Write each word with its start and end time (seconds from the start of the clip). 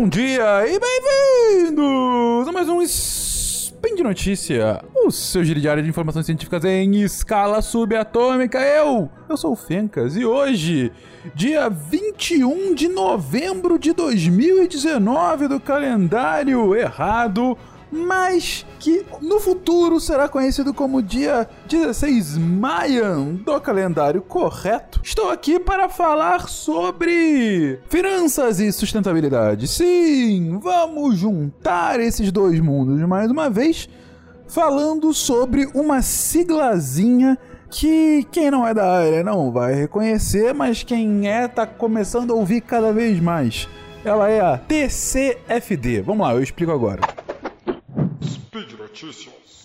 bom 0.00 0.08
dia 0.08 0.66
e 0.66 0.80
bem-vindos 0.80 2.48
a 2.48 2.52
mais 2.52 2.70
um 2.70 2.80
Spin 2.80 3.96
de 3.96 4.02
Notícia, 4.02 4.82
o 5.04 5.10
seu 5.10 5.44
giro 5.44 5.60
diário 5.60 5.82
de 5.82 5.90
informações 5.90 6.24
científicas 6.24 6.64
em 6.64 7.02
escala 7.02 7.60
subatômica. 7.60 8.58
Eu, 8.58 9.10
eu 9.28 9.36
sou 9.36 9.52
o 9.52 9.56
Fencas 9.56 10.16
e 10.16 10.24
hoje, 10.24 10.90
dia 11.34 11.68
21 11.68 12.74
de 12.74 12.88
novembro 12.88 13.78
de 13.78 13.92
2019 13.92 15.48
do 15.48 15.60
calendário 15.60 16.74
errado, 16.74 17.58
mas 17.90 18.64
que 18.78 19.04
no 19.20 19.40
futuro 19.40 19.98
será 20.00 20.28
conhecido 20.28 20.72
como 20.72 21.02
dia 21.02 21.48
16 21.68 22.38
Mayan 22.38 23.34
do 23.44 23.60
calendário 23.60 24.22
correto. 24.22 25.00
Estou 25.02 25.30
aqui 25.30 25.58
para 25.58 25.88
falar 25.88 26.48
sobre 26.48 27.80
finanças 27.88 28.60
e 28.60 28.70
sustentabilidade. 28.72 29.66
Sim, 29.66 30.58
vamos 30.62 31.18
juntar 31.18 32.00
esses 32.00 32.30
dois 32.30 32.60
mundos 32.60 33.00
mais 33.08 33.30
uma 33.30 33.50
vez, 33.50 33.88
falando 34.46 35.12
sobre 35.12 35.68
uma 35.74 36.02
siglazinha 36.02 37.38
que 37.70 38.26
quem 38.32 38.50
não 38.50 38.66
é 38.66 38.74
da 38.74 38.90
área 38.90 39.22
não 39.22 39.52
vai 39.52 39.74
reconhecer, 39.74 40.52
mas 40.52 40.82
quem 40.82 41.28
é 41.28 41.46
tá 41.46 41.66
começando 41.66 42.32
a 42.32 42.34
ouvir 42.34 42.60
cada 42.60 42.92
vez 42.92 43.20
mais. 43.20 43.68
Ela 44.04 44.28
é 44.28 44.40
a 44.40 44.58
TCFD. 44.58 46.02
Vamos 46.02 46.26
lá, 46.26 46.34
eu 46.34 46.42
explico 46.42 46.72
agora. 46.72 47.02
Speed 48.50 48.72
Notícias. 48.72 49.62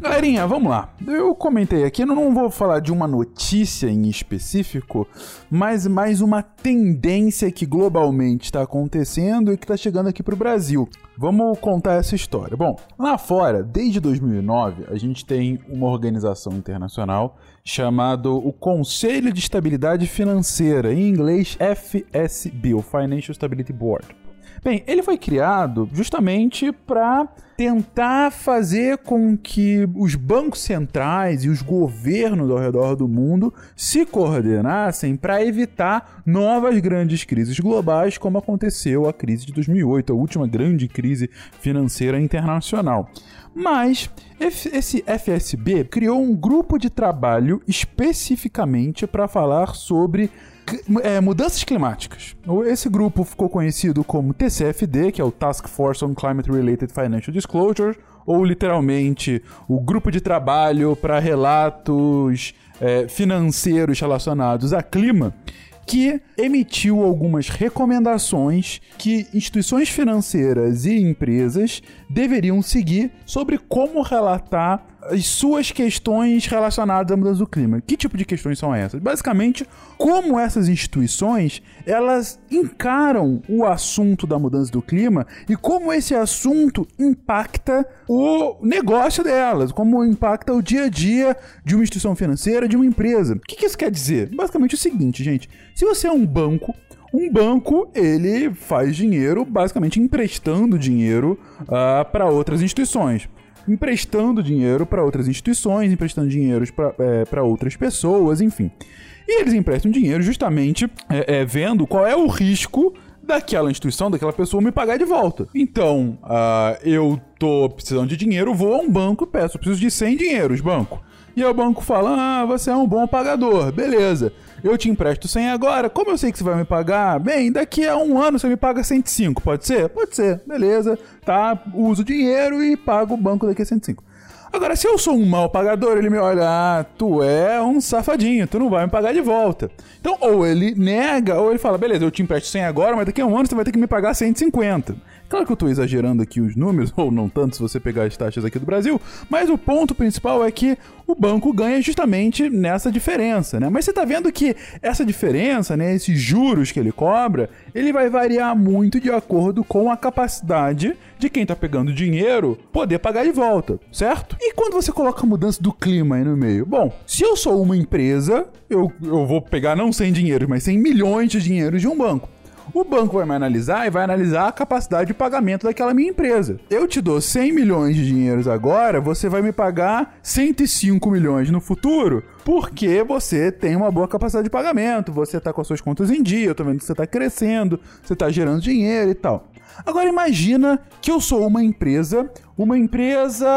Galerinha, 0.00 0.46
vamos 0.46 0.70
lá. 0.70 0.94
Eu 1.04 1.34
comentei 1.34 1.82
aqui, 1.84 2.02
eu 2.02 2.06
não 2.06 2.32
vou 2.32 2.50
falar 2.52 2.78
de 2.78 2.92
uma 2.92 3.08
notícia 3.08 3.33
em 3.54 4.08
específico, 4.08 5.06
mas 5.48 5.86
mais 5.86 6.20
uma 6.20 6.42
tendência 6.42 7.52
que 7.52 7.64
globalmente 7.64 8.46
está 8.46 8.62
acontecendo 8.62 9.52
e 9.52 9.56
que 9.56 9.62
está 9.62 9.76
chegando 9.76 10.08
aqui 10.08 10.24
para 10.24 10.34
o 10.34 10.36
Brasil. 10.36 10.88
Vamos 11.16 11.56
contar 11.60 11.94
essa 11.94 12.16
história. 12.16 12.56
Bom, 12.56 12.76
lá 12.98 13.16
fora, 13.16 13.62
desde 13.62 14.00
2009, 14.00 14.86
a 14.88 14.96
gente 14.96 15.24
tem 15.24 15.60
uma 15.68 15.86
organização 15.86 16.54
internacional 16.54 17.36
chamada 17.64 18.28
o 18.28 18.52
Conselho 18.52 19.32
de 19.32 19.38
Estabilidade 19.38 20.08
Financeira, 20.08 20.92
em 20.92 21.08
inglês 21.08 21.56
FSB, 21.60 22.74
o 22.74 22.82
Financial 22.82 23.32
Stability 23.32 23.72
Board. 23.72 24.08
Bem, 24.64 24.82
ele 24.86 25.02
foi 25.02 25.16
criado 25.16 25.88
justamente 25.92 26.72
para 26.72 27.28
tentar 27.56 28.30
fazer 28.30 28.98
com 28.98 29.36
que 29.36 29.88
os 29.94 30.14
bancos 30.14 30.60
centrais 30.60 31.44
e 31.44 31.48
os 31.48 31.62
governos 31.62 32.50
ao 32.50 32.58
redor 32.58 32.96
do 32.96 33.06
mundo 33.06 33.52
se 33.76 34.04
coordenassem 34.04 35.16
para 35.16 35.44
evitar 35.44 36.22
novas 36.26 36.78
grandes 36.80 37.24
crises 37.24 37.58
globais, 37.58 38.18
como 38.18 38.38
aconteceu 38.38 39.08
a 39.08 39.12
crise 39.12 39.46
de 39.46 39.52
2008, 39.52 40.12
a 40.12 40.16
última 40.16 40.46
grande 40.46 40.88
crise 40.88 41.30
financeira 41.60 42.20
internacional. 42.20 43.10
Mas 43.54 44.10
esse 44.40 45.04
FSB 45.06 45.84
criou 45.84 46.20
um 46.20 46.34
grupo 46.34 46.76
de 46.76 46.90
trabalho 46.90 47.62
especificamente 47.68 49.06
para 49.06 49.28
falar 49.28 49.74
sobre 49.76 50.28
é, 51.02 51.20
mudanças 51.20 51.62
climáticas. 51.62 52.34
Esse 52.66 52.88
grupo 52.88 53.22
ficou 53.24 53.48
conhecido 53.48 54.02
como 54.02 54.34
TCFD, 54.34 55.12
que 55.12 55.20
é 55.20 55.24
o 55.24 55.30
Task 55.30 55.68
Force 55.68 56.04
on 56.04 56.14
Climate 56.14 56.50
Related 56.50 56.92
Financial 56.92 57.32
Disclosure, 57.44 57.96
ou 58.26 58.44
literalmente 58.44 59.42
o 59.68 59.78
grupo 59.78 60.10
de 60.10 60.20
trabalho 60.20 60.96
para 60.96 61.18
relatos 61.18 62.54
é, 62.80 63.06
financeiros 63.06 64.00
relacionados 64.00 64.72
a 64.72 64.82
clima 64.82 65.34
que 65.86 66.18
emitiu 66.38 67.04
algumas 67.04 67.50
recomendações 67.50 68.80
que 68.96 69.26
instituições 69.34 69.90
financeiras 69.90 70.86
e 70.86 70.96
empresas 70.98 71.82
deveriam 72.08 72.62
seguir 72.62 73.12
sobre 73.26 73.58
como 73.58 74.00
relatar 74.00 74.82
as 75.10 75.26
suas 75.26 75.70
questões 75.70 76.46
relacionadas 76.46 77.10
à 77.12 77.16
mudança 77.16 77.38
do 77.38 77.46
clima. 77.46 77.80
Que 77.80 77.96
tipo 77.96 78.16
de 78.16 78.24
questões 78.24 78.58
são 78.58 78.74
essas? 78.74 79.00
Basicamente, 79.00 79.66
como 79.98 80.38
essas 80.38 80.68
instituições 80.68 81.62
elas 81.86 82.38
encaram 82.50 83.42
o 83.48 83.64
assunto 83.64 84.26
da 84.26 84.38
mudança 84.38 84.70
do 84.70 84.80
clima 84.80 85.26
e 85.48 85.56
como 85.56 85.92
esse 85.92 86.14
assunto 86.14 86.86
impacta 86.98 87.86
o 88.08 88.56
negócio 88.62 89.22
delas, 89.22 89.72
como 89.72 90.04
impacta 90.04 90.52
o 90.52 90.62
dia 90.62 90.84
a 90.84 90.88
dia 90.88 91.36
de 91.64 91.74
uma 91.74 91.82
instituição 91.82 92.14
financeira, 92.16 92.68
de 92.68 92.76
uma 92.76 92.86
empresa. 92.86 93.34
O 93.34 93.40
que, 93.40 93.64
isso 93.64 93.78
quer 93.78 93.90
dizer? 93.90 94.34
Basicamente 94.34 94.74
o 94.74 94.78
seguinte, 94.78 95.22
gente. 95.22 95.48
Se 95.74 95.84
você 95.84 96.06
é 96.06 96.12
um 96.12 96.26
banco 96.26 96.74
um 97.12 97.30
banco 97.30 97.88
ele 97.94 98.52
faz 98.52 98.96
dinheiro 98.96 99.44
basicamente 99.44 100.00
emprestando 100.00 100.76
dinheiro 100.76 101.38
uh, 101.60 102.04
para 102.10 102.26
outras 102.26 102.60
instituições 102.60 103.28
emprestando 103.68 104.42
dinheiro 104.42 104.86
para 104.86 105.04
outras 105.04 105.28
instituições, 105.28 105.92
emprestando 105.92 106.28
dinheiro 106.28 106.64
para 106.72 106.94
é, 106.98 107.42
outras 107.42 107.76
pessoas, 107.76 108.40
enfim. 108.40 108.70
E 109.26 109.40
eles 109.40 109.54
emprestam 109.54 109.90
dinheiro 109.90 110.22
justamente 110.22 110.84
é, 111.08 111.40
é, 111.40 111.44
vendo 111.44 111.86
qual 111.86 112.06
é 112.06 112.14
o 112.14 112.26
risco 112.26 112.94
daquela 113.22 113.70
instituição, 113.70 114.10
daquela 114.10 114.32
pessoa 114.32 114.62
me 114.62 114.70
pagar 114.70 114.98
de 114.98 115.04
volta. 115.04 115.48
Então, 115.54 116.18
uh, 116.22 116.78
eu 116.82 117.18
tô 117.38 117.70
precisando 117.70 118.08
de 118.08 118.16
dinheiro, 118.16 118.54
vou 118.54 118.74
a 118.74 118.78
um 118.78 118.90
banco 118.90 119.24
e 119.24 119.26
peço, 119.26 119.58
preciso 119.58 119.80
de 119.80 119.90
100 119.90 120.16
dinheiros, 120.16 120.60
banco. 120.60 121.02
E 121.36 121.44
o 121.44 121.52
banco 121.52 121.82
fala, 121.82 122.16
ah, 122.16 122.44
você 122.46 122.70
é 122.70 122.76
um 122.76 122.86
bom 122.86 123.06
pagador, 123.08 123.72
beleza. 123.72 124.32
Eu 124.62 124.78
te 124.78 124.88
empresto 124.88 125.26
100 125.26 125.50
agora, 125.50 125.90
como 125.90 126.10
eu 126.10 126.18
sei 126.18 126.30
que 126.30 126.38
você 126.38 126.44
vai 126.44 126.54
me 126.54 126.64
pagar? 126.64 127.18
Bem, 127.18 127.50
daqui 127.50 127.86
a 127.86 127.96
um 127.96 128.20
ano 128.20 128.38
você 128.38 128.48
me 128.48 128.56
paga 128.56 128.84
105, 128.84 129.42
pode 129.42 129.66
ser? 129.66 129.88
Pode 129.88 130.14
ser, 130.14 130.40
beleza. 130.46 130.98
Tá, 131.24 131.60
uso 131.74 132.02
o 132.02 132.04
dinheiro 132.04 132.62
e 132.62 132.76
pago 132.76 133.14
o 133.14 133.16
banco 133.16 133.46
daqui 133.46 133.62
a 133.62 133.66
105. 133.66 134.02
Agora, 134.54 134.76
se 134.76 134.86
eu 134.86 134.96
sou 134.96 135.16
um 135.16 135.26
mau 135.26 135.50
pagador, 135.50 135.98
ele 135.98 136.08
me 136.08 136.16
olha, 136.16 136.44
ah, 136.46 136.84
tu 136.96 137.20
é 137.24 137.60
um 137.60 137.80
safadinho, 137.80 138.46
tu 138.46 138.56
não 138.56 138.70
vai 138.70 138.84
me 138.84 138.90
pagar 138.90 139.12
de 139.12 139.20
volta. 139.20 139.68
Então, 140.00 140.16
ou 140.20 140.46
ele 140.46 140.76
nega, 140.76 141.40
ou 141.40 141.50
ele 141.50 141.58
fala, 141.58 141.76
beleza, 141.76 142.04
eu 142.04 142.10
te 142.12 142.22
empresto 142.22 142.48
100 142.50 142.64
agora, 142.64 142.94
mas 142.94 143.06
daqui 143.06 143.20
a 143.20 143.26
um 143.26 143.36
ano 143.36 143.48
você 143.48 143.54
vai 143.56 143.64
ter 143.64 143.72
que 143.72 143.78
me 143.78 143.88
pagar 143.88 144.14
150. 144.14 144.94
Claro 145.34 145.46
que 145.46 145.50
eu 145.50 145.54
estou 145.54 145.68
exagerando 145.68 146.22
aqui 146.22 146.40
os 146.40 146.54
números, 146.54 146.92
ou 146.96 147.10
não 147.10 147.28
tanto 147.28 147.56
se 147.56 147.60
você 147.60 147.80
pegar 147.80 148.04
as 148.04 148.16
taxas 148.16 148.44
aqui 148.44 148.56
do 148.56 148.64
Brasil, 148.64 149.00
mas 149.28 149.50
o 149.50 149.58
ponto 149.58 149.92
principal 149.92 150.44
é 150.44 150.50
que 150.52 150.78
o 151.08 151.14
banco 151.16 151.52
ganha 151.52 151.82
justamente 151.82 152.48
nessa 152.48 152.88
diferença, 152.88 153.58
né? 153.58 153.68
Mas 153.68 153.84
você 153.84 153.90
está 153.90 154.04
vendo 154.04 154.30
que 154.30 154.54
essa 154.80 155.04
diferença, 155.04 155.76
né, 155.76 155.92
esses 155.92 156.20
juros 156.20 156.70
que 156.70 156.78
ele 156.78 156.92
cobra, 156.92 157.50
ele 157.74 157.92
vai 157.92 158.08
variar 158.08 158.56
muito 158.56 159.00
de 159.00 159.10
acordo 159.10 159.64
com 159.64 159.90
a 159.90 159.96
capacidade 159.96 160.96
de 161.18 161.28
quem 161.28 161.42
está 161.42 161.56
pegando 161.56 161.92
dinheiro 161.92 162.56
poder 162.72 163.00
pagar 163.00 163.24
de 163.24 163.32
volta, 163.32 163.80
certo? 163.90 164.36
E 164.40 164.54
quando 164.54 164.74
você 164.74 164.92
coloca 164.92 165.24
a 165.24 165.26
mudança 165.26 165.60
do 165.60 165.72
clima 165.72 166.14
aí 166.14 166.22
no 166.22 166.36
meio? 166.36 166.64
Bom, 166.64 166.92
se 167.04 167.24
eu 167.24 167.36
sou 167.36 167.60
uma 167.60 167.76
empresa, 167.76 168.46
eu, 168.70 168.92
eu 169.02 169.26
vou 169.26 169.42
pegar 169.42 169.74
não 169.74 169.92
100 169.92 170.12
dinheiros, 170.12 170.48
mas 170.48 170.62
100 170.62 170.78
milhões 170.78 171.28
de 171.28 171.42
dinheiros 171.42 171.80
de 171.80 171.88
um 171.88 171.98
banco. 171.98 172.28
O 172.72 172.84
banco 172.84 173.16
vai 173.16 173.26
me 173.26 173.34
analisar 173.34 173.86
e 173.86 173.90
vai 173.90 174.04
analisar 174.04 174.48
a 174.48 174.52
capacidade 174.52 175.08
de 175.08 175.14
pagamento 175.14 175.64
daquela 175.64 175.92
minha 175.92 176.10
empresa. 176.10 176.58
Eu 176.70 176.88
te 176.88 177.00
dou 177.00 177.20
100 177.20 177.52
milhões 177.52 177.94
de 177.94 178.06
dinheiros 178.06 178.48
agora, 178.48 179.00
você 179.00 179.28
vai 179.28 179.42
me 179.42 179.52
pagar 179.52 180.18
105 180.22 181.10
milhões 181.10 181.50
no 181.50 181.60
futuro, 181.60 182.22
porque 182.44 183.02
você 183.02 183.52
tem 183.52 183.76
uma 183.76 183.90
boa 183.90 184.08
capacidade 184.08 184.44
de 184.44 184.50
pagamento, 184.50 185.12
você 185.12 185.36
está 185.36 185.52
com 185.52 185.60
as 185.60 185.66
suas 185.66 185.80
contas 185.80 186.10
em 186.10 186.22
dia, 186.22 186.48
eu 186.48 186.54
tô 186.54 186.64
vendo 186.64 186.78
que 186.78 186.84
você 186.84 186.92
está 186.92 187.06
crescendo, 187.06 187.78
você 188.02 188.14
está 188.14 188.30
gerando 188.30 188.60
dinheiro 188.60 189.10
e 189.10 189.14
tal. 189.14 189.48
Agora 189.84 190.08
imagina 190.08 190.80
que 191.00 191.10
eu 191.10 191.20
sou 191.20 191.46
uma 191.46 191.62
empresa, 191.62 192.30
uma 192.56 192.78
empresa 192.78 193.48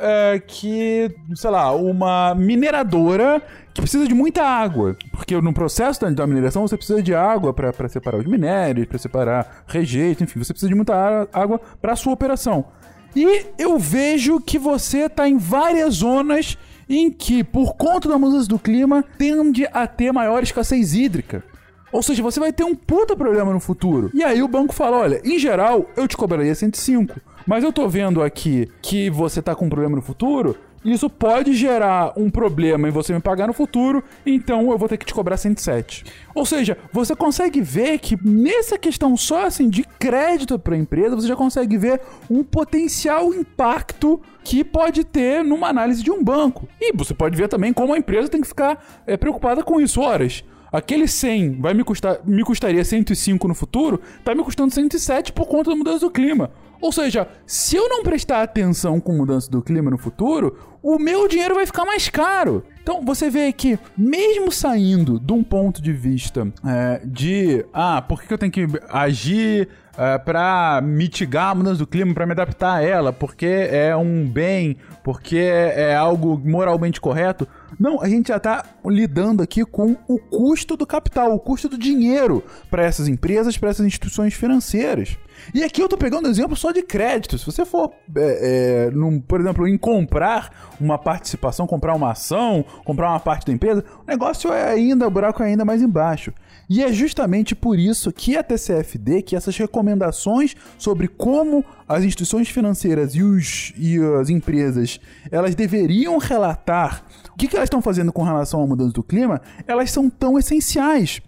é, 0.00 0.42
que, 0.44 1.14
sei 1.34 1.50
lá, 1.50 1.72
uma 1.72 2.34
mineradora 2.34 3.42
que 3.72 3.80
precisa 3.80 4.06
de 4.06 4.14
muita 4.14 4.42
água, 4.42 4.96
porque 5.12 5.40
no 5.40 5.52
processo 5.52 6.04
da, 6.10 6.26
mineração 6.26 6.66
você 6.66 6.76
precisa 6.76 7.02
de 7.02 7.14
água 7.14 7.54
para 7.54 7.88
separar 7.88 8.18
os 8.18 8.26
minérios, 8.26 8.86
para 8.86 8.98
separar 8.98 9.64
rejeito, 9.66 10.24
enfim, 10.24 10.38
você 10.38 10.52
precisa 10.52 10.68
de 10.68 10.74
muita 10.74 11.28
água 11.32 11.60
para 11.80 11.94
sua 11.94 12.12
operação. 12.12 12.64
E 13.14 13.46
eu 13.58 13.78
vejo 13.78 14.40
que 14.40 14.58
você 14.58 15.06
está 15.06 15.28
em 15.28 15.36
várias 15.36 15.94
zonas 15.94 16.56
em 16.88 17.10
que, 17.10 17.44
por 17.44 17.74
conta 17.74 18.08
da 18.08 18.18
mudança 18.18 18.48
do 18.48 18.58
clima, 18.58 19.04
tende 19.16 19.66
a 19.72 19.86
ter 19.86 20.12
maior 20.12 20.42
escassez 20.42 20.94
hídrica. 20.94 21.44
Ou 21.92 22.02
seja, 22.02 22.22
você 22.22 22.38
vai 22.38 22.52
ter 22.52 22.64
um 22.64 22.74
puta 22.74 23.16
problema 23.16 23.52
no 23.52 23.60
futuro. 23.60 24.10
E 24.14 24.22
aí 24.22 24.42
o 24.42 24.48
banco 24.48 24.74
fala: 24.74 24.98
olha, 24.98 25.20
em 25.24 25.38
geral, 25.38 25.86
eu 25.96 26.06
te 26.06 26.16
cobraria 26.16 26.54
105. 26.54 27.20
Mas 27.46 27.64
eu 27.64 27.72
tô 27.72 27.88
vendo 27.88 28.22
aqui 28.22 28.68
que 28.82 29.10
você 29.10 29.40
tá 29.42 29.54
com 29.54 29.66
um 29.66 29.70
problema 29.70 29.96
no 29.96 30.02
futuro, 30.02 30.56
isso 30.84 31.10
pode 31.10 31.52
gerar 31.52 32.14
um 32.16 32.30
problema 32.30 32.88
em 32.88 32.90
você 32.90 33.12
me 33.12 33.20
pagar 33.20 33.46
no 33.46 33.52
futuro, 33.52 34.02
então 34.24 34.70
eu 34.70 34.78
vou 34.78 34.88
ter 34.88 34.96
que 34.96 35.04
te 35.04 35.12
cobrar 35.12 35.36
107. 35.36 36.04
Ou 36.34 36.46
seja, 36.46 36.78
você 36.90 37.14
consegue 37.14 37.60
ver 37.60 37.98
que 37.98 38.16
nessa 38.26 38.78
questão 38.78 39.14
só 39.14 39.44
assim 39.44 39.68
de 39.68 39.84
crédito 39.98 40.58
para 40.58 40.74
a 40.74 40.78
empresa, 40.78 41.16
você 41.16 41.28
já 41.28 41.36
consegue 41.36 41.76
ver 41.76 42.00
um 42.30 42.42
potencial 42.42 43.34
impacto 43.34 44.20
que 44.42 44.64
pode 44.64 45.04
ter 45.04 45.44
numa 45.44 45.68
análise 45.68 46.02
de 46.02 46.10
um 46.10 46.24
banco. 46.24 46.66
E 46.80 46.96
você 46.96 47.12
pode 47.12 47.36
ver 47.36 47.48
também 47.48 47.74
como 47.74 47.92
a 47.92 47.98
empresa 47.98 48.28
tem 48.28 48.40
que 48.40 48.48
ficar 48.48 48.82
é, 49.06 49.18
preocupada 49.18 49.62
com 49.62 49.80
isso. 49.80 50.00
Horas, 50.00 50.42
aquele 50.72 51.06
100 51.08 51.60
vai 51.60 51.74
me 51.74 51.84
custar, 51.84 52.18
me 52.24 52.42
custaria 52.42 52.84
105 52.84 53.48
no 53.48 53.54
futuro, 53.54 54.00
tá 54.24 54.34
me 54.34 54.42
custando 54.42 54.72
107 54.72 55.32
por 55.32 55.46
conta 55.46 55.70
da 55.70 55.76
mudança 55.76 56.00
do 56.00 56.10
clima. 56.10 56.50
Ou 56.80 56.90
seja, 56.90 57.28
se 57.46 57.76
eu 57.76 57.88
não 57.88 58.02
prestar 58.02 58.42
atenção 58.42 58.98
com 59.00 59.12
mudança 59.12 59.50
do 59.50 59.60
clima 59.60 59.90
no 59.90 59.98
futuro, 59.98 60.56
o 60.82 60.98
meu 60.98 61.28
dinheiro 61.28 61.54
vai 61.54 61.66
ficar 61.66 61.84
mais 61.84 62.08
caro. 62.08 62.64
Então 62.82 63.02
você 63.04 63.28
vê 63.28 63.52
que, 63.52 63.78
mesmo 63.96 64.50
saindo 64.50 65.20
de 65.20 65.32
um 65.32 65.44
ponto 65.44 65.82
de 65.82 65.92
vista 65.92 66.50
é, 66.66 67.02
de 67.04 67.64
ah, 67.72 68.00
por 68.00 68.22
que 68.22 68.32
eu 68.32 68.38
tenho 68.38 68.50
que 68.50 68.66
agir 68.88 69.68
é, 69.98 70.16
para 70.16 70.80
mitigar 70.82 71.50
a 71.50 71.54
mudança 71.54 71.78
do 71.78 71.86
clima, 71.86 72.14
para 72.14 72.24
me 72.24 72.32
adaptar 72.32 72.76
a 72.76 72.82
ela, 72.82 73.12
porque 73.12 73.68
é 73.70 73.94
um 73.94 74.26
bem, 74.26 74.78
porque 75.04 75.36
é 75.36 75.94
algo 75.94 76.40
moralmente 76.42 76.98
correto. 76.98 77.46
Não, 77.78 78.00
a 78.00 78.08
gente 78.08 78.28
já 78.28 78.36
está 78.36 78.64
lidando 78.84 79.42
aqui 79.42 79.64
com 79.64 79.96
o 80.08 80.18
custo 80.18 80.76
do 80.76 80.86
capital, 80.86 81.34
o 81.34 81.38
custo 81.38 81.68
do 81.68 81.78
dinheiro 81.78 82.42
para 82.70 82.84
essas 82.84 83.08
empresas, 83.08 83.56
para 83.56 83.70
essas 83.70 83.86
instituições 83.86 84.34
financeiras. 84.34 85.16
E 85.54 85.62
aqui 85.62 85.82
eu 85.82 85.88
tô 85.88 85.96
pegando 85.96 86.28
exemplo 86.28 86.56
só 86.56 86.72
de 86.72 86.82
crédito. 86.82 87.38
Se 87.38 87.46
você 87.46 87.64
for, 87.64 87.92
é, 88.16 88.86
é, 88.86 88.90
num, 88.90 89.20
por 89.20 89.40
exemplo, 89.40 89.66
em 89.66 89.76
comprar 89.76 90.74
uma 90.80 90.98
participação, 90.98 91.66
comprar 91.66 91.94
uma 91.94 92.12
ação, 92.12 92.64
comprar 92.84 93.10
uma 93.10 93.20
parte 93.20 93.46
da 93.46 93.52
empresa, 93.52 93.84
o 94.06 94.10
negócio 94.10 94.52
é 94.52 94.70
ainda, 94.70 95.06
o 95.06 95.10
buraco 95.10 95.42
é 95.42 95.46
ainda 95.46 95.64
mais 95.64 95.82
embaixo. 95.82 96.32
E 96.68 96.84
é 96.84 96.92
justamente 96.92 97.54
por 97.54 97.78
isso 97.78 98.12
que 98.12 98.36
a 98.36 98.44
TCFD, 98.44 99.22
que 99.22 99.34
essas 99.34 99.56
recomendações 99.56 100.54
sobre 100.78 101.08
como 101.08 101.64
as 101.88 102.04
instituições 102.04 102.48
financeiras 102.48 103.16
e, 103.16 103.22
os, 103.22 103.72
e 103.76 103.98
as 104.20 104.30
empresas 104.30 105.00
elas 105.32 105.56
deveriam 105.56 106.16
relatar 106.18 107.04
o 107.32 107.36
que, 107.36 107.48
que 107.48 107.56
elas 107.56 107.66
estão 107.66 107.82
fazendo 107.82 108.12
com 108.12 108.22
relação 108.22 108.62
à 108.62 108.66
mudança 108.66 108.92
do 108.92 109.02
clima, 109.02 109.40
elas 109.66 109.90
são 109.90 110.08
tão 110.08 110.38
essenciais. 110.38 111.20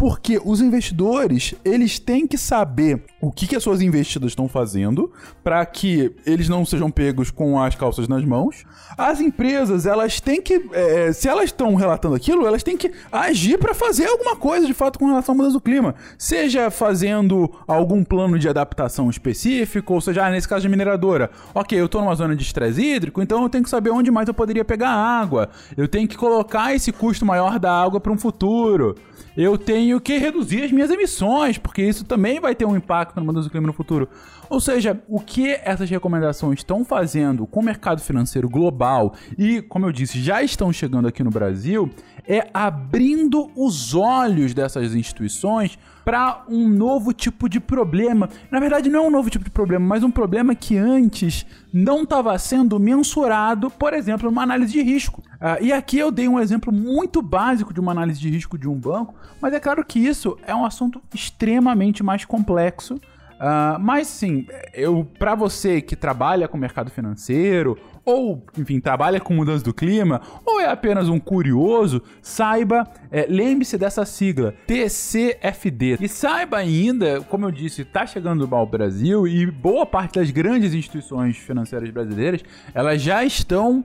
Porque 0.00 0.40
os 0.42 0.62
investidores, 0.62 1.54
eles 1.62 1.98
têm 1.98 2.26
que 2.26 2.38
saber 2.38 3.04
o 3.20 3.30
que, 3.30 3.46
que 3.46 3.54
as 3.54 3.62
suas 3.62 3.82
investidas 3.82 4.30
estão 4.30 4.48
fazendo 4.48 5.12
para 5.44 5.62
que 5.66 6.10
eles 6.24 6.48
não 6.48 6.64
sejam 6.64 6.90
pegos 6.90 7.30
com 7.30 7.62
as 7.62 7.74
calças 7.74 8.08
nas 8.08 8.24
mãos. 8.24 8.64
As 8.96 9.20
empresas, 9.20 9.84
elas 9.84 10.18
têm 10.18 10.40
que, 10.40 10.70
é, 10.72 11.12
se 11.12 11.28
elas 11.28 11.44
estão 11.44 11.74
relatando 11.74 12.14
aquilo, 12.14 12.46
elas 12.46 12.62
têm 12.62 12.78
que 12.78 12.90
agir 13.12 13.58
para 13.58 13.74
fazer 13.74 14.06
alguma 14.06 14.36
coisa 14.36 14.66
de 14.66 14.72
fato 14.72 14.98
com 14.98 15.04
relação 15.04 15.34
à 15.34 15.36
mudança 15.36 15.52
do 15.52 15.60
clima. 15.60 15.94
Seja 16.16 16.70
fazendo 16.70 17.52
algum 17.68 18.02
plano 18.02 18.38
de 18.38 18.48
adaptação 18.48 19.10
específico, 19.10 19.92
ou 19.92 20.00
seja, 20.00 20.24
ah, 20.24 20.30
nesse 20.30 20.48
caso 20.48 20.62
de 20.62 20.70
mineradora, 20.70 21.30
ok, 21.54 21.78
eu 21.78 21.84
estou 21.84 22.00
numa 22.00 22.14
zona 22.14 22.34
de 22.34 22.42
estresse 22.42 22.80
hídrico, 22.80 23.20
então 23.20 23.42
eu 23.42 23.50
tenho 23.50 23.64
que 23.64 23.68
saber 23.68 23.90
onde 23.90 24.10
mais 24.10 24.26
eu 24.28 24.32
poderia 24.32 24.64
pegar 24.64 24.88
água. 24.88 25.50
Eu 25.76 25.86
tenho 25.86 26.08
que 26.08 26.16
colocar 26.16 26.74
esse 26.74 26.90
custo 26.90 27.26
maior 27.26 27.58
da 27.58 27.70
água 27.70 28.00
para 28.00 28.10
um 28.10 28.16
futuro 28.16 28.96
eu 29.36 29.56
tenho 29.56 29.89
que 29.98 30.18
reduzir 30.18 30.62
as 30.62 30.70
minhas 30.70 30.90
emissões, 30.90 31.56
porque 31.56 31.80
isso 31.80 32.04
também 32.04 32.38
vai 32.38 32.54
ter 32.54 32.66
um 32.66 32.76
impacto 32.76 33.16
na 33.16 33.24
mudança 33.24 33.48
do 33.48 33.50
clima 33.50 33.66
no 33.66 33.72
futuro. 33.72 34.06
Ou 34.50 34.60
seja, 34.60 35.02
o 35.08 35.18
que 35.18 35.58
essas 35.64 35.88
recomendações 35.88 36.58
estão 36.58 36.84
fazendo 36.84 37.46
com 37.46 37.60
o 37.60 37.64
mercado 37.64 38.02
financeiro 38.02 38.46
global 38.46 39.14
e, 39.38 39.62
como 39.62 39.86
eu 39.86 39.92
disse, 39.92 40.20
já 40.20 40.42
estão 40.42 40.70
chegando 40.70 41.08
aqui 41.08 41.24
no 41.24 41.30
Brasil, 41.30 41.88
é 42.28 42.46
abrindo 42.52 43.50
os 43.56 43.94
olhos 43.94 44.52
dessas 44.52 44.94
instituições 44.94 45.78
para 46.10 46.42
um 46.48 46.68
novo 46.68 47.12
tipo 47.12 47.48
de 47.48 47.60
problema. 47.60 48.28
Na 48.50 48.58
verdade, 48.58 48.90
não 48.90 49.04
é 49.04 49.06
um 49.06 49.10
novo 49.12 49.30
tipo 49.30 49.44
de 49.44 49.50
problema, 49.52 49.86
mas 49.86 50.02
um 50.02 50.10
problema 50.10 50.56
que 50.56 50.76
antes 50.76 51.46
não 51.72 52.02
estava 52.02 52.36
sendo 52.36 52.80
mensurado, 52.80 53.70
por 53.70 53.94
exemplo, 53.94 54.28
numa 54.28 54.42
análise 54.42 54.72
de 54.72 54.82
risco. 54.82 55.20
Uh, 55.20 55.62
e 55.62 55.72
aqui 55.72 56.00
eu 56.00 56.10
dei 56.10 56.26
um 56.26 56.40
exemplo 56.40 56.72
muito 56.72 57.22
básico 57.22 57.72
de 57.72 57.78
uma 57.78 57.92
análise 57.92 58.18
de 58.18 58.28
risco 58.28 58.58
de 58.58 58.68
um 58.68 58.74
banco, 58.74 59.14
mas 59.40 59.54
é 59.54 59.60
claro 59.60 59.84
que 59.84 60.00
isso 60.00 60.36
é 60.44 60.52
um 60.52 60.64
assunto 60.64 61.00
extremamente 61.14 62.02
mais 62.02 62.24
complexo. 62.24 62.94
Uh, 62.94 63.78
mas 63.78 64.08
sim, 64.08 64.48
eu 64.74 65.06
para 65.16 65.36
você 65.36 65.80
que 65.80 65.94
trabalha 65.94 66.48
com 66.48 66.58
mercado 66.58 66.90
financeiro 66.90 67.78
ou, 68.04 68.44
enfim, 68.58 68.80
trabalha 68.80 69.20
com 69.20 69.34
mudança 69.34 69.64
do 69.64 69.74
clima, 69.74 70.20
ou 70.44 70.60
é 70.60 70.66
apenas 70.66 71.08
um 71.08 71.18
curioso, 71.18 72.02
saiba, 72.22 72.86
é, 73.10 73.26
lembre-se 73.28 73.76
dessa 73.76 74.04
sigla, 74.04 74.54
TCFD. 74.66 75.98
E 76.00 76.08
saiba 76.08 76.58
ainda, 76.58 77.20
como 77.22 77.46
eu 77.46 77.50
disse, 77.50 77.82
está 77.82 78.06
chegando 78.06 78.48
ao 78.54 78.66
Brasil 78.66 79.26
e 79.26 79.50
boa 79.50 79.86
parte 79.86 80.18
das 80.18 80.30
grandes 80.30 80.74
instituições 80.74 81.36
financeiras 81.36 81.90
brasileiras, 81.90 82.42
elas 82.74 83.00
já 83.00 83.24
estão 83.24 83.84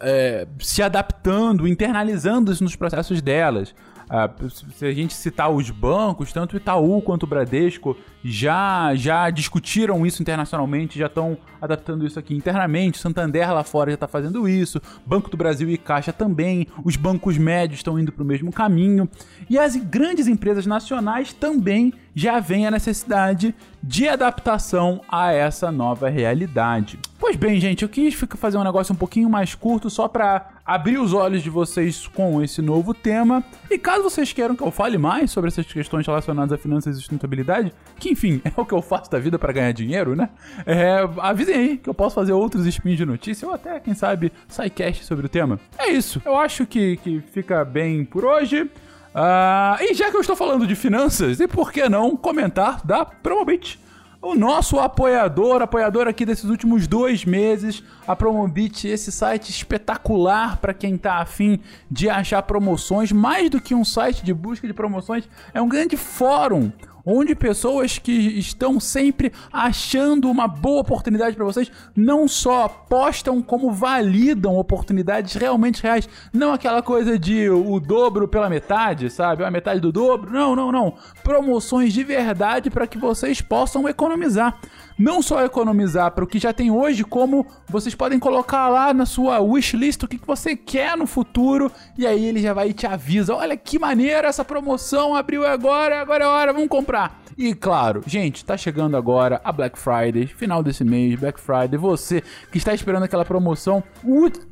é, 0.00 0.46
se 0.58 0.82
adaptando, 0.82 1.66
internalizando 1.66 2.52
isso 2.52 2.62
nos 2.62 2.76
processos 2.76 3.22
delas. 3.22 3.74
Ah, 4.08 4.30
se 4.74 4.84
a 4.84 4.92
gente 4.92 5.14
citar 5.14 5.50
os 5.50 5.70
bancos, 5.70 6.32
tanto 6.32 6.54
o 6.54 6.56
Itaú 6.56 7.00
quanto 7.02 7.24
o 7.24 7.26
Bradesco 7.26 7.96
já, 8.24 8.94
já 8.94 9.30
discutiram 9.30 10.06
isso 10.06 10.22
internacionalmente, 10.22 10.98
já 10.98 11.06
estão 11.06 11.36
adaptando 11.60 12.06
isso 12.06 12.18
aqui 12.18 12.34
internamente. 12.34 12.98
Santander 12.98 13.52
lá 13.52 13.64
fora 13.64 13.90
já 13.90 13.94
está 13.94 14.08
fazendo 14.08 14.48
isso, 14.48 14.80
Banco 15.04 15.30
do 15.30 15.36
Brasil 15.36 15.68
e 15.70 15.76
Caixa 15.76 16.12
também. 16.12 16.66
Os 16.84 16.96
bancos 16.96 17.38
médios 17.38 17.80
estão 17.80 17.98
indo 17.98 18.12
para 18.12 18.22
o 18.22 18.26
mesmo 18.26 18.52
caminho. 18.52 19.08
E 19.48 19.58
as 19.58 19.76
grandes 19.76 20.26
empresas 20.26 20.66
nacionais 20.66 21.32
também 21.32 21.92
já 22.14 22.40
veem 22.40 22.66
a 22.66 22.70
necessidade 22.70 23.54
de 23.82 24.08
adaptação 24.08 25.00
a 25.08 25.32
essa 25.32 25.72
nova 25.72 26.08
realidade. 26.08 26.98
Pois 27.32 27.40
bem, 27.40 27.58
gente, 27.58 27.82
eu 27.82 27.88
quis 27.88 28.12
fazer 28.36 28.58
um 28.58 28.62
negócio 28.62 28.92
um 28.92 28.96
pouquinho 28.96 29.26
mais 29.26 29.54
curto 29.54 29.88
só 29.88 30.06
para 30.06 30.50
abrir 30.66 30.98
os 30.98 31.14
olhos 31.14 31.42
de 31.42 31.48
vocês 31.48 32.06
com 32.06 32.42
esse 32.42 32.60
novo 32.60 32.92
tema. 32.92 33.42
E 33.70 33.78
caso 33.78 34.02
vocês 34.02 34.34
queiram 34.34 34.54
que 34.54 34.62
eu 34.62 34.70
fale 34.70 34.98
mais 34.98 35.30
sobre 35.30 35.48
essas 35.48 35.64
questões 35.64 36.06
relacionadas 36.06 36.52
a 36.52 36.58
finanças 36.58 36.94
e 36.94 36.98
sustentabilidade, 37.00 37.72
que 37.98 38.10
enfim, 38.10 38.42
é 38.44 38.52
o 38.54 38.66
que 38.66 38.74
eu 38.74 38.82
faço 38.82 39.10
da 39.10 39.18
vida 39.18 39.38
para 39.38 39.50
ganhar 39.50 39.72
dinheiro, 39.72 40.14
né? 40.14 40.28
É, 40.66 41.08
avisem 41.22 41.54
aí 41.54 41.76
que 41.78 41.88
eu 41.88 41.94
posso 41.94 42.14
fazer 42.14 42.32
outros 42.32 42.66
spins 42.66 42.98
de 42.98 43.06
notícia 43.06 43.48
ou 43.48 43.54
até, 43.54 43.80
quem 43.80 43.94
sabe, 43.94 44.30
sidecast 44.46 45.02
sobre 45.06 45.24
o 45.24 45.28
tema. 45.28 45.58
É 45.78 45.88
isso, 45.88 46.20
eu 46.26 46.36
acho 46.36 46.66
que, 46.66 46.98
que 46.98 47.22
fica 47.32 47.64
bem 47.64 48.04
por 48.04 48.26
hoje. 48.26 48.64
Uh, 48.64 49.80
e 49.80 49.94
já 49.94 50.10
que 50.10 50.16
eu 50.18 50.20
estou 50.20 50.36
falando 50.36 50.66
de 50.66 50.74
finanças, 50.74 51.40
e 51.40 51.48
por 51.48 51.72
que 51.72 51.88
não 51.88 52.14
comentar 52.14 52.84
da 52.84 53.06
Promobit? 53.06 53.80
O 54.22 54.36
nosso 54.36 54.78
apoiador, 54.78 55.60
apoiador 55.62 56.06
aqui 56.06 56.24
desses 56.24 56.44
últimos 56.44 56.86
dois 56.86 57.24
meses, 57.24 57.82
a 58.06 58.14
Promobit, 58.14 58.86
esse 58.86 59.10
site 59.10 59.50
espetacular 59.50 60.58
para 60.58 60.72
quem 60.72 60.96
tá 60.96 61.14
afim 61.14 61.58
de 61.90 62.08
achar 62.08 62.40
promoções, 62.44 63.10
mais 63.10 63.50
do 63.50 63.60
que 63.60 63.74
um 63.74 63.84
site 63.84 64.24
de 64.24 64.32
busca 64.32 64.64
de 64.64 64.72
promoções, 64.72 65.28
é 65.52 65.60
um 65.60 65.68
grande 65.68 65.96
fórum 65.96 66.70
onde 67.04 67.34
pessoas 67.34 67.98
que 67.98 68.12
estão 68.12 68.78
sempre 68.80 69.32
achando 69.52 70.30
uma 70.30 70.46
boa 70.46 70.80
oportunidade 70.80 71.36
para 71.36 71.44
vocês 71.44 71.70
não 71.94 72.26
só 72.26 72.68
postam 72.68 73.42
como 73.42 73.72
validam 73.72 74.56
oportunidades 74.56 75.34
realmente 75.34 75.82
reais, 75.82 76.08
não 76.32 76.52
aquela 76.52 76.82
coisa 76.82 77.18
de 77.18 77.48
o 77.48 77.78
dobro 77.80 78.28
pela 78.28 78.48
metade, 78.48 79.10
sabe? 79.10 79.44
A 79.44 79.50
metade 79.50 79.80
do 79.80 79.92
dobro. 79.92 80.32
Não, 80.32 80.54
não, 80.54 80.70
não. 80.70 80.94
Promoções 81.22 81.92
de 81.92 82.04
verdade 82.04 82.70
para 82.70 82.86
que 82.86 82.98
vocês 82.98 83.40
possam 83.40 83.88
economizar 83.88 84.58
não 84.98 85.22
só 85.22 85.44
economizar 85.44 86.10
para 86.12 86.24
o 86.24 86.26
que 86.26 86.38
já 86.38 86.52
tem 86.52 86.70
hoje, 86.70 87.04
como 87.04 87.46
vocês 87.68 87.94
podem 87.94 88.18
colocar 88.18 88.68
lá 88.68 88.92
na 88.92 89.06
sua 89.06 89.40
wishlist 89.40 90.02
o 90.02 90.08
que, 90.08 90.18
que 90.18 90.26
você 90.26 90.56
quer 90.56 90.96
no 90.96 91.06
futuro 91.06 91.70
e 91.96 92.06
aí 92.06 92.24
ele 92.24 92.40
já 92.40 92.52
vai 92.52 92.70
e 92.70 92.72
te 92.72 92.86
avisa: 92.86 93.34
olha 93.34 93.56
que 93.56 93.78
maneira 93.78 94.28
essa 94.28 94.44
promoção 94.44 95.14
abriu 95.14 95.46
agora, 95.46 96.00
agora 96.00 96.24
é 96.24 96.26
hora, 96.26 96.52
vamos 96.52 96.68
comprar. 96.68 97.21
E 97.36 97.54
claro, 97.54 98.02
gente, 98.06 98.44
tá 98.44 98.56
chegando 98.56 98.96
agora 98.96 99.40
a 99.44 99.52
Black 99.52 99.78
Friday, 99.78 100.26
final 100.26 100.62
desse 100.62 100.84
mês, 100.84 101.18
Black 101.18 101.40
Friday. 101.40 101.78
Você 101.78 102.22
que 102.50 102.58
está 102.58 102.74
esperando 102.74 103.04
aquela 103.04 103.24
promoção, 103.24 103.82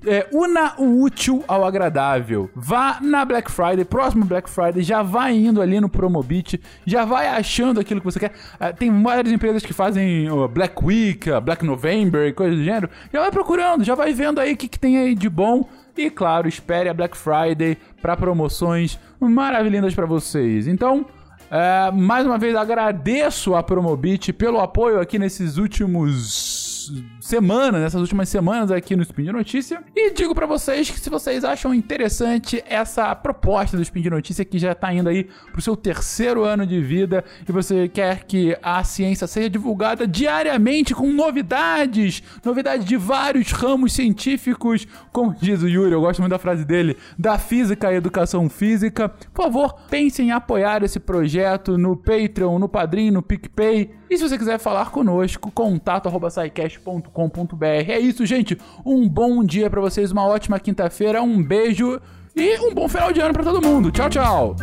é, 0.07 0.27
una 0.33 0.75
o 0.79 1.03
útil 1.03 1.45
ao 1.47 1.65
agradável. 1.65 2.51
Vá 2.55 2.99
na 3.01 3.25
Black 3.25 3.51
Friday, 3.51 3.85
próximo 3.85 4.25
Black 4.25 4.49
Friday, 4.49 4.83
já 4.83 5.03
vai 5.03 5.37
indo 5.37 5.61
ali 5.61 5.81
no 5.81 5.89
Promobit, 5.89 6.61
já 6.87 7.05
vai 7.05 7.29
achando 7.29 7.81
aquilo 7.81 8.01
que 8.01 8.07
você 8.07 8.19
quer. 8.19 8.33
É, 8.59 8.73
tem 8.73 9.03
várias 9.03 9.33
empresas 9.33 9.63
que 9.65 9.73
fazem 9.73 10.29
Black 10.53 10.83
Week, 10.85 11.29
Black 11.43 11.65
November 11.65 12.27
e 12.27 12.33
coisas 12.33 12.59
do 12.59 12.65
gênero. 12.65 12.89
Já 13.13 13.21
vai 13.21 13.31
procurando, 13.31 13.85
já 13.85 13.95
vai 13.95 14.13
vendo 14.13 14.41
aí 14.41 14.55
o 14.55 14.57
que, 14.57 14.69
que 14.69 14.79
tem 14.79 14.99
aí 14.99 15.15
de 15.15 15.29
bom. 15.29 15.69
E 15.97 16.09
claro, 16.09 16.49
espere 16.49 16.89
a 16.89 16.95
Black 16.95 17.17
Friday 17.17 17.77
para 18.01 18.17
promoções 18.17 18.99
maravilhindas 19.21 19.95
para 19.95 20.07
vocês. 20.07 20.67
Então, 20.67 21.05
é, 21.51 21.91
mais 21.91 22.25
uma 22.25 22.39
vez 22.39 22.55
agradeço 22.55 23.57
a 23.57 23.63
Promobit 23.63 24.33
pelo 24.33 24.61
apoio 24.61 25.01
aqui 25.01 25.19
nesses 25.19 25.57
últimos 25.57 26.50
semanas, 27.21 27.81
nessas 27.81 28.01
últimas 28.01 28.29
semanas 28.29 28.71
aqui 28.71 28.95
no 28.97 29.03
Spin 29.03 29.25
de 29.25 29.33
Notícia. 29.33 29.83
E 29.95 30.13
digo 30.13 30.35
para 30.35 30.47
vocês 30.47 30.91
que 30.91 31.01
se 31.01 31.11
vocês 31.11 31.45
acham 31.45 31.75
interessante 31.75 32.63
essa 32.67 33.15
proposta 33.15 33.77
do 33.77 33.83
Spin 33.83 34.03
de 34.03 34.11
Notícia, 34.11 34.45
que 34.45 34.59
já 34.59 34.75
tá 34.75 34.93
indo 34.93 35.09
aí 35.09 35.29
pro 35.53 35.61
seu 35.61 35.77
terceiro 35.77 36.45
ano 36.45 36.67
de 36.67 36.81
vida, 36.81 37.25
e 37.49 37.53
você 37.53 37.89
quer 37.89 38.25
que 38.25 38.57
a 38.63 38.83
ciência 38.85 39.27
seja 39.27 39.51
divulgada 39.51 40.07
diariamente 40.07 40.95
com 40.95 41.13
novidades, 41.13 42.23
novidades 42.45 42.87
de 42.87 42.97
vários 42.97 43.53
ramos 43.53 43.93
científicos, 43.93 44.87
como 45.13 45.35
diz 45.35 45.63
o 45.63 45.69
Yuri, 45.69 45.93
eu 45.93 46.01
gosto 46.01 46.21
muito 46.21 46.31
da 46.31 46.39
frase 46.39 46.65
dele, 46.65 46.97
da 47.19 47.39
física 47.39 47.89
à 47.89 47.95
educação 47.95 48.49
física. 48.49 49.09
Por 49.09 49.45
favor, 49.45 49.75
pensem 49.89 50.29
em 50.29 50.33
apoiar 50.33 50.83
esse 50.83 51.01
projeto 51.01 51.77
no 51.77 51.97
Patreon, 51.97 52.59
no 52.59 52.69
Padrim, 52.69 53.11
no 53.11 53.23
PicPay. 53.23 54.00
E 54.11 54.19
se 54.19 54.29
você 54.29 54.37
quiser 54.37 54.59
falar 54.59 54.91
conosco, 54.91 55.53
contato@saicast.com.br. 55.53 57.65
É 57.65 58.01
isso, 58.01 58.27
gente. 58.27 58.59
Um 58.85 59.09
bom 59.09 59.45
dia 59.45 59.71
para 59.71 59.81
vocês, 59.81 60.11
uma 60.11 60.27
ótima 60.27 60.59
quinta-feira, 60.59 61.23
um 61.23 61.41
beijo 61.41 62.01
e 62.35 62.59
um 62.59 62.75
bom 62.75 62.89
final 62.89 63.13
de 63.13 63.21
ano 63.21 63.33
para 63.33 63.45
todo 63.45 63.65
mundo. 63.65 63.93
Tchau, 63.93 64.11
tchau. 64.11 64.57